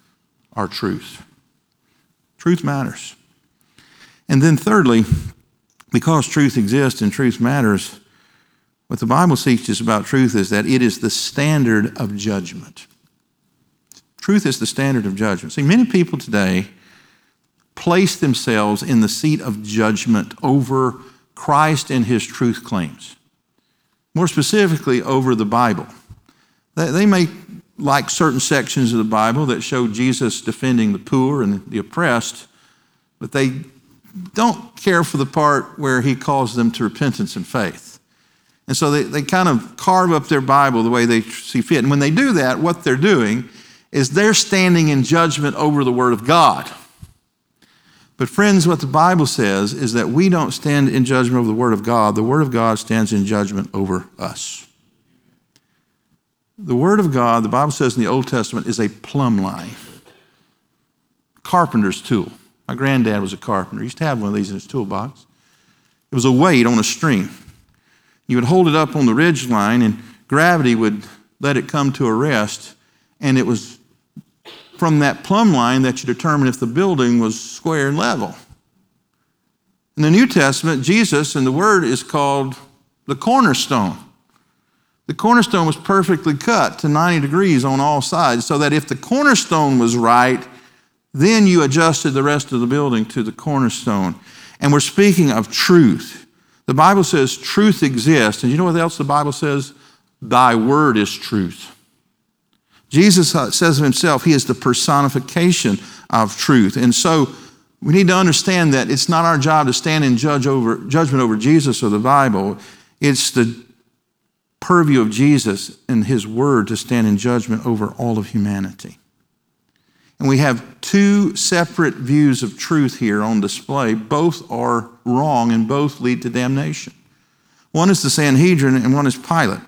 [0.53, 1.25] are truth.
[2.39, 3.17] Truth matters.
[4.29, 5.05] And then, thirdly,
[5.93, 8.01] because truth exists and truth matters,
[8.89, 12.87] what the Bible teaches about truth is that it is the standard of judgment.
[14.21, 15.53] Truth is the standard of judgment.
[15.53, 16.69] See, many people today
[17.75, 20.97] place themselves in the seat of judgment over
[21.35, 23.17] Christ and his truth claims
[24.15, 25.87] more specifically over the Bible.
[26.77, 27.27] They may
[27.77, 32.47] like certain sections of the Bible that show Jesus defending the poor and the oppressed,
[33.19, 33.53] but they
[34.35, 37.99] don't care for the part where he calls them to repentance and faith.
[38.67, 41.79] And so they, they kind of carve up their Bible the way they see fit.
[41.79, 43.49] And when they do that, what they're doing
[43.93, 46.71] is they're standing in judgment over the Word of God.
[48.17, 51.55] But, friends, what the Bible says is that we don't stand in judgment over the
[51.55, 52.15] Word of God.
[52.15, 54.69] The Word of God stands in judgment over us.
[56.57, 59.71] The Word of God, the Bible says in the Old Testament, is a plumb line,
[61.43, 62.31] carpenter's tool.
[62.69, 63.83] My granddad was a carpenter.
[63.83, 65.27] He used to have one of these in his toolbox.
[66.13, 67.29] It was a weight on a string.
[68.29, 69.99] You would hold it up on the ridge line, and
[70.29, 71.05] gravity would
[71.41, 72.77] let it come to a rest,
[73.21, 73.79] and it was
[74.79, 78.35] from that plumb line that you determine if the building was square and level.
[79.97, 82.57] In the New Testament, Jesus and the Word is called
[83.07, 83.97] the cornerstone.
[85.07, 88.97] The cornerstone was perfectly cut to 90 degrees on all sides, so that if the
[88.97, 90.47] cornerstone was right,
[91.13, 94.15] then you adjusted the rest of the building to the cornerstone.
[94.61, 96.27] And we're speaking of truth.
[96.67, 98.43] The Bible says truth exists.
[98.43, 99.75] And you know what else the Bible says?
[100.23, 101.77] Thy word is truth.
[102.95, 105.81] Jesus uh, says of himself, he is the personification
[106.11, 106.77] of truth.
[106.77, 107.29] And so
[107.83, 111.21] we need to understand that it's not our job to stand in judge over, judgment
[111.21, 112.57] over Jesus or the Bible.
[113.01, 113.65] It's the
[114.61, 118.99] purview of Jesus and his word to stand in judgment over all of humanity.
[120.21, 123.95] And we have two separate views of truth here on display.
[123.95, 126.95] Both are wrong and both lead to damnation.
[127.73, 129.59] One is the Sanhedrin and one is Pilate.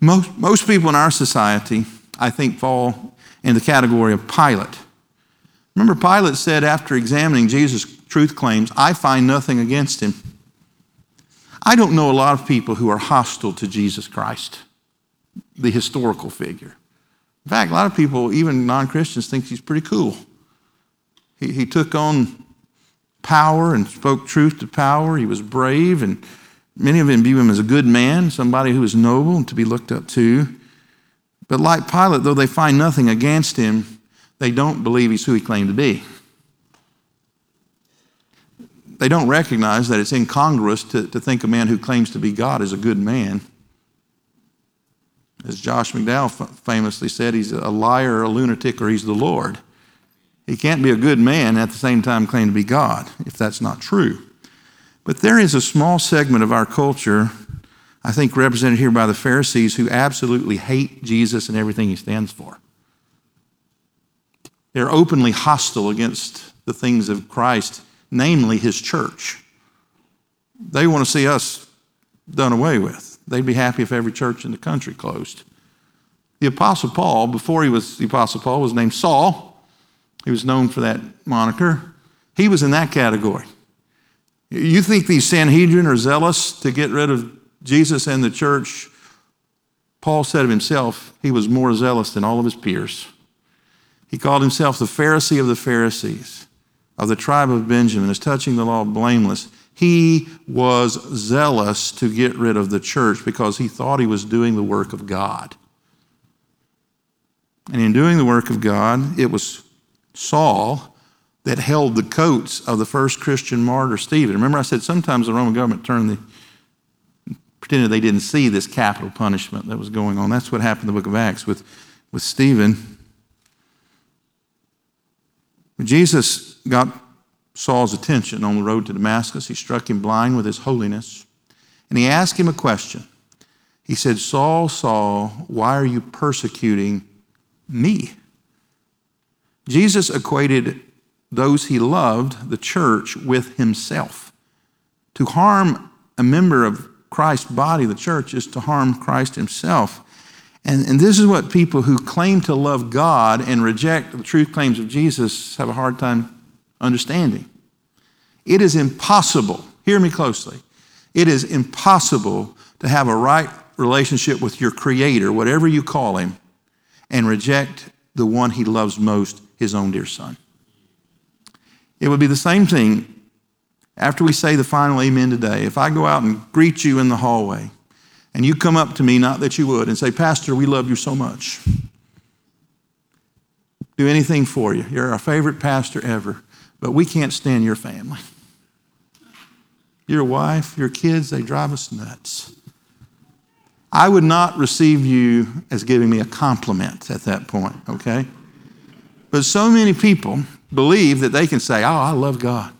[0.00, 1.84] Most, most people in our society,
[2.22, 4.78] I think, fall in the category of Pilate.
[5.74, 10.14] Remember, Pilate said after examining Jesus' truth claims, I find nothing against him.
[11.64, 14.60] I don't know a lot of people who are hostile to Jesus Christ,
[15.56, 16.76] the historical figure.
[17.44, 20.16] In fact, a lot of people, even non Christians, think he's pretty cool.
[21.40, 22.44] He, he took on
[23.22, 25.16] power and spoke truth to power.
[25.16, 26.24] He was brave, and
[26.76, 29.56] many of them view him as a good man, somebody who was noble and to
[29.56, 30.46] be looked up to.
[31.48, 34.00] But like Pilate, though they find nothing against him,
[34.38, 36.02] they don't believe he's who he claimed to be
[39.02, 42.30] they don't recognize that it's incongruous to, to think a man who claims to be
[42.30, 43.40] God is a good man.
[45.44, 49.58] As Josh McDowell famously said, he's a liar, a lunatic, or he's the Lord.
[50.46, 53.32] He can't be a good man at the same time claim to be God, if
[53.32, 54.22] that's not true.
[55.02, 57.32] But there is a small segment of our culture,
[58.04, 62.32] I think represented here by the Pharisees, who absolutely hate Jesus and everything he stands
[62.32, 62.58] for.
[64.72, 69.42] They're openly hostile against the things of Christ namely his church.
[70.60, 71.66] They want to see us
[72.30, 73.18] done away with.
[73.26, 75.42] They'd be happy if every church in the country closed.
[76.40, 79.60] The Apostle Paul, before he was the Apostle Paul, was named Saul.
[80.24, 81.94] He was known for that moniker.
[82.36, 83.46] He was in that category.
[84.50, 88.88] You think these Sanhedrin are zealous to get rid of Jesus and the church?
[90.00, 93.06] Paul said of himself, he was more zealous than all of his peers.
[94.08, 96.46] He called himself the Pharisee of the Pharisees
[96.98, 102.36] of the tribe of Benjamin, as touching the law blameless, he was zealous to get
[102.36, 105.56] rid of the church because he thought he was doing the work of God.
[107.72, 109.62] And in doing the work of God, it was
[110.14, 110.96] Saul
[111.44, 114.34] that held the coats of the first Christian martyr, Stephen.
[114.34, 116.18] Remember, I said sometimes the Roman government turned the
[117.62, 120.28] pretended they didn't see this capital punishment that was going on.
[120.28, 121.62] That's what happened in the book of Acts with,
[122.10, 122.98] with Stephen.
[125.76, 126.88] When Jesus got
[127.54, 131.24] Saul's attention on the road to Damascus, he struck him blind with his holiness,
[131.88, 133.06] and he asked him a question.
[133.84, 137.06] He said, Saul, Saul, why are you persecuting
[137.68, 138.14] me?
[139.68, 140.80] Jesus equated
[141.30, 144.32] those he loved, the church, with himself.
[145.14, 150.00] To harm a member of Christ's body, the church, is to harm Christ himself.
[150.64, 154.50] And, and this is what people who claim to love God and reject the truth
[154.50, 156.42] claims of Jesus have a hard time
[156.80, 157.50] understanding.
[158.46, 160.58] It is impossible, hear me closely,
[161.12, 166.38] it is impossible to have a right relationship with your Creator, whatever you call Him,
[167.10, 170.38] and reject the one He loves most, His own dear Son.
[172.00, 173.11] It would be the same thing
[173.96, 175.64] after we say the final amen today.
[175.64, 177.70] If I go out and greet you in the hallway,
[178.34, 180.88] and you come up to me, not that you would, and say, Pastor, we love
[180.88, 181.60] you so much.
[183.96, 184.84] Do anything for you.
[184.90, 186.42] You're our favorite pastor ever,
[186.80, 188.20] but we can't stand your family.
[190.06, 192.54] Your wife, your kids, they drive us nuts.
[193.92, 198.26] I would not receive you as giving me a compliment at that point, okay?
[199.30, 200.40] But so many people
[200.72, 202.72] believe that they can say, Oh, I love God.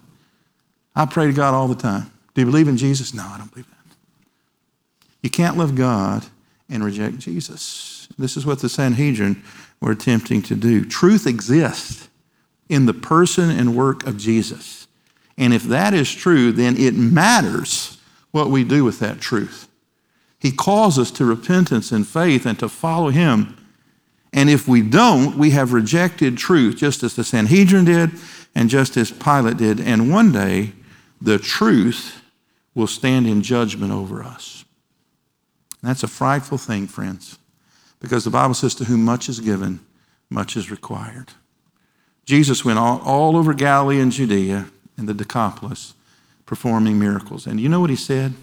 [0.95, 2.11] I pray to God all the time.
[2.35, 3.15] Do you believe in Jesus?
[3.15, 3.97] No, I don't believe that.
[5.23, 6.27] You can't love God
[6.69, 8.09] and reject Jesus.
[8.19, 9.43] This is what the Sanhedrin
[9.81, 10.85] were attempting to do.
[10.85, 12.09] Truth exists
[12.69, 14.87] in the person and work of Jesus.
[15.37, 17.99] And if that is true, then it matters
[18.31, 19.69] what we do with that truth.
[20.39, 23.57] He calls us to repentance and faith and to follow Him.
[24.33, 28.11] And if we don't, we have rejected truth, just as the Sanhedrin did
[28.55, 29.81] and just as Pilate did.
[29.81, 30.73] And one day,
[31.23, 32.21] the truth
[32.75, 34.65] will stand in judgment over us.
[35.83, 37.39] That's a frightful thing, friends,
[38.01, 39.81] because the Bible says, To whom much is given,
[40.31, 41.29] much is required.
[42.25, 44.67] Jesus went all, all over Galilee and Judea
[44.97, 45.95] and the Decapolis
[46.47, 47.47] performing miracles.
[47.47, 48.35] And you know what he said?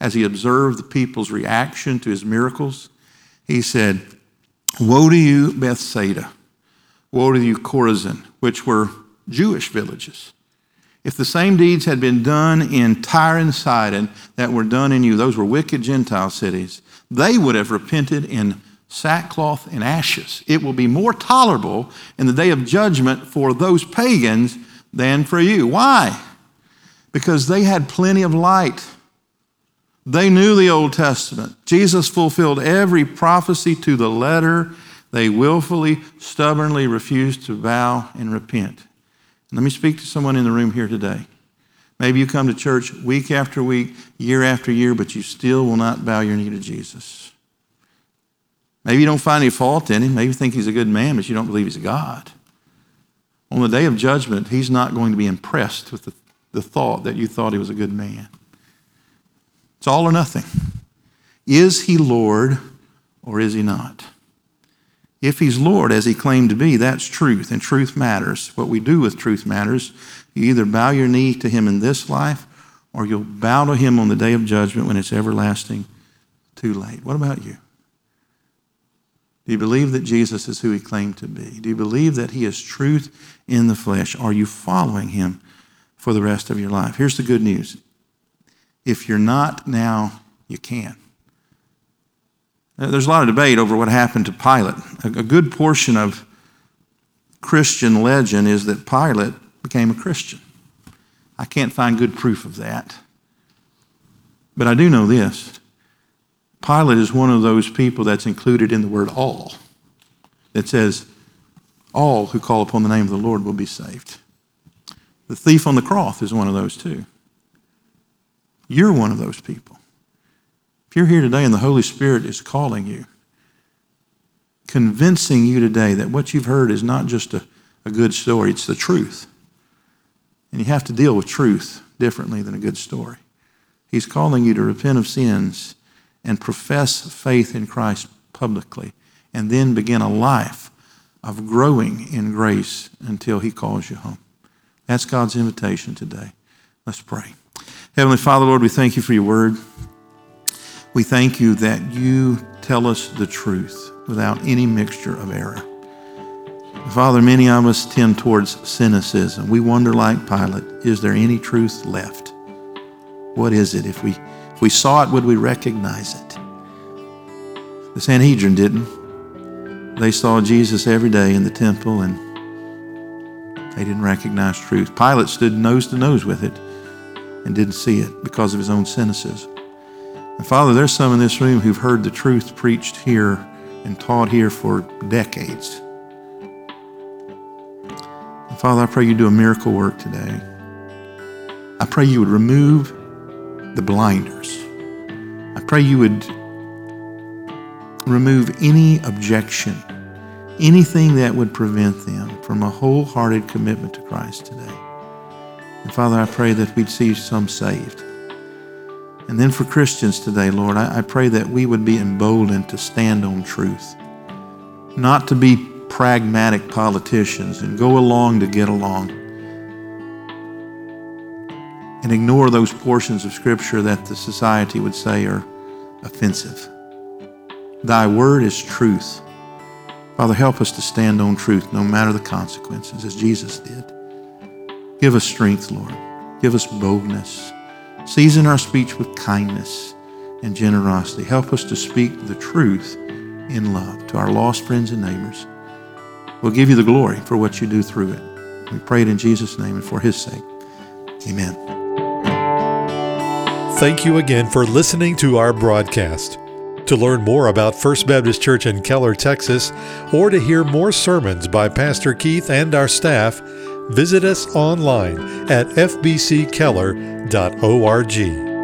[0.00, 2.90] As he observed the people's reaction to his miracles,
[3.46, 4.00] he said,
[4.80, 6.32] Woe to you, Bethsaida!
[7.10, 8.90] Woe to you, Chorazin, which were
[9.28, 10.32] Jewish villages.
[11.06, 15.04] If the same deeds had been done in Tyre and Sidon that were done in
[15.04, 16.82] you, those were wicked Gentile cities,
[17.12, 20.42] they would have repented in sackcloth and ashes.
[20.48, 24.58] It will be more tolerable in the day of judgment for those pagans
[24.92, 25.68] than for you.
[25.68, 26.20] Why?
[27.12, 28.84] Because they had plenty of light.
[30.04, 31.54] They knew the Old Testament.
[31.66, 34.72] Jesus fulfilled every prophecy to the letter.
[35.12, 38.82] They willfully, stubbornly refused to bow and repent.
[39.52, 41.26] Let me speak to someone in the room here today.
[41.98, 45.76] Maybe you come to church week after week, year after year, but you still will
[45.76, 47.32] not bow your knee to Jesus.
[48.84, 50.14] Maybe you don't find any fault in him.
[50.14, 52.30] Maybe you think he's a good man, but you don't believe he's a God.
[53.50, 56.12] On the day of judgment, he's not going to be impressed with the,
[56.52, 58.28] the thought that you thought he was a good man.
[59.78, 60.44] It's all or nothing.
[61.46, 62.58] Is he Lord
[63.22, 64.04] or is he not?
[65.22, 68.48] If he's Lord, as he claimed to be, that's truth, and truth matters.
[68.56, 69.92] What we do with truth matters.
[70.34, 72.46] You either bow your knee to him in this life,
[72.92, 75.86] or you'll bow to him on the day of judgment when it's everlasting
[76.54, 77.04] too late.
[77.04, 77.56] What about you?
[79.46, 81.60] Do you believe that Jesus is who he claimed to be?
[81.60, 84.16] Do you believe that he is truth in the flesh?
[84.18, 85.40] Are you following him
[85.96, 86.96] for the rest of your life?
[86.96, 87.76] Here's the good news.
[88.84, 90.96] If you're not now, you can.
[92.78, 94.74] There's a lot of debate over what happened to Pilate.
[95.04, 96.26] A good portion of
[97.40, 100.40] Christian legend is that Pilate became a Christian.
[101.38, 102.96] I can't find good proof of that.
[104.56, 105.58] But I do know this
[106.60, 109.52] Pilate is one of those people that's included in the word all,
[110.52, 111.06] that says,
[111.94, 114.18] All who call upon the name of the Lord will be saved.
[115.28, 117.06] The thief on the cross is one of those too.
[118.68, 119.75] You're one of those people
[120.96, 123.04] you're here today and the Holy Spirit is calling you,
[124.66, 127.46] convincing you today that what you've heard is not just a,
[127.84, 129.26] a good story, it's the truth.
[130.50, 133.18] And you have to deal with truth differently than a good story.
[133.90, 135.74] He's calling you to repent of sins
[136.24, 138.94] and profess faith in Christ publicly,
[139.34, 140.70] and then begin a life
[141.22, 144.18] of growing in grace until He calls you home.
[144.86, 146.32] That's God's invitation today.
[146.86, 147.34] Let's pray.
[147.94, 149.56] Heavenly Father, Lord, we thank you for your word.
[150.96, 155.62] We thank you that you tell us the truth without any mixture of error.
[156.94, 159.46] Father, many of us tend towards cynicism.
[159.50, 162.32] We wonder, like Pilate, is there any truth left?
[163.34, 163.84] What is it?
[163.84, 164.12] If we,
[164.54, 166.38] if we saw it, would we recognize it?
[167.92, 169.96] The Sanhedrin didn't.
[169.96, 172.16] They saw Jesus every day in the temple and
[173.76, 174.96] they didn't recognize truth.
[174.96, 176.58] Pilate stood nose to nose with it
[177.44, 179.55] and didn't see it because of his own cynicism.
[180.38, 183.34] And Father, there's some in this room who've heard the truth preached here
[183.84, 185.80] and taught here for decades.
[188.48, 190.40] And Father, I pray you do a miracle work today.
[191.80, 192.88] I pray you would remove
[193.76, 194.58] the blinders.
[195.56, 196.26] I pray you would
[198.06, 199.74] remove any objection,
[200.60, 204.78] anything that would prevent them from a wholehearted commitment to Christ today.
[205.82, 208.02] And Father, I pray that we'd see some saved.
[209.28, 212.78] And then for Christians today, Lord, I, I pray that we would be emboldened to
[212.78, 213.96] stand on truth,
[214.96, 215.56] not to be
[215.88, 219.10] pragmatic politicians and go along to get along
[222.06, 225.44] and ignore those portions of Scripture that the society would say are
[226.04, 226.68] offensive.
[227.82, 229.20] Thy word is truth.
[230.16, 233.84] Father, help us to stand on truth no matter the consequences, as Jesus did.
[235.00, 235.94] Give us strength, Lord.
[236.40, 237.52] Give us boldness.
[238.06, 239.94] Season our speech with kindness
[240.44, 241.24] and generosity.
[241.24, 245.44] Help us to speak the truth in love to our lost friends and neighbors.
[246.40, 248.72] We'll give you the glory for what you do through it.
[248.72, 250.42] We pray it in Jesus' name and for his sake.
[251.28, 251.54] Amen.
[253.78, 256.38] Thank you again for listening to our broadcast.
[256.86, 259.72] To learn more about First Baptist Church in Keller, Texas,
[260.12, 263.42] or to hear more sermons by Pastor Keith and our staff,
[263.90, 265.18] visit us online
[265.50, 268.55] at fbckeller.org.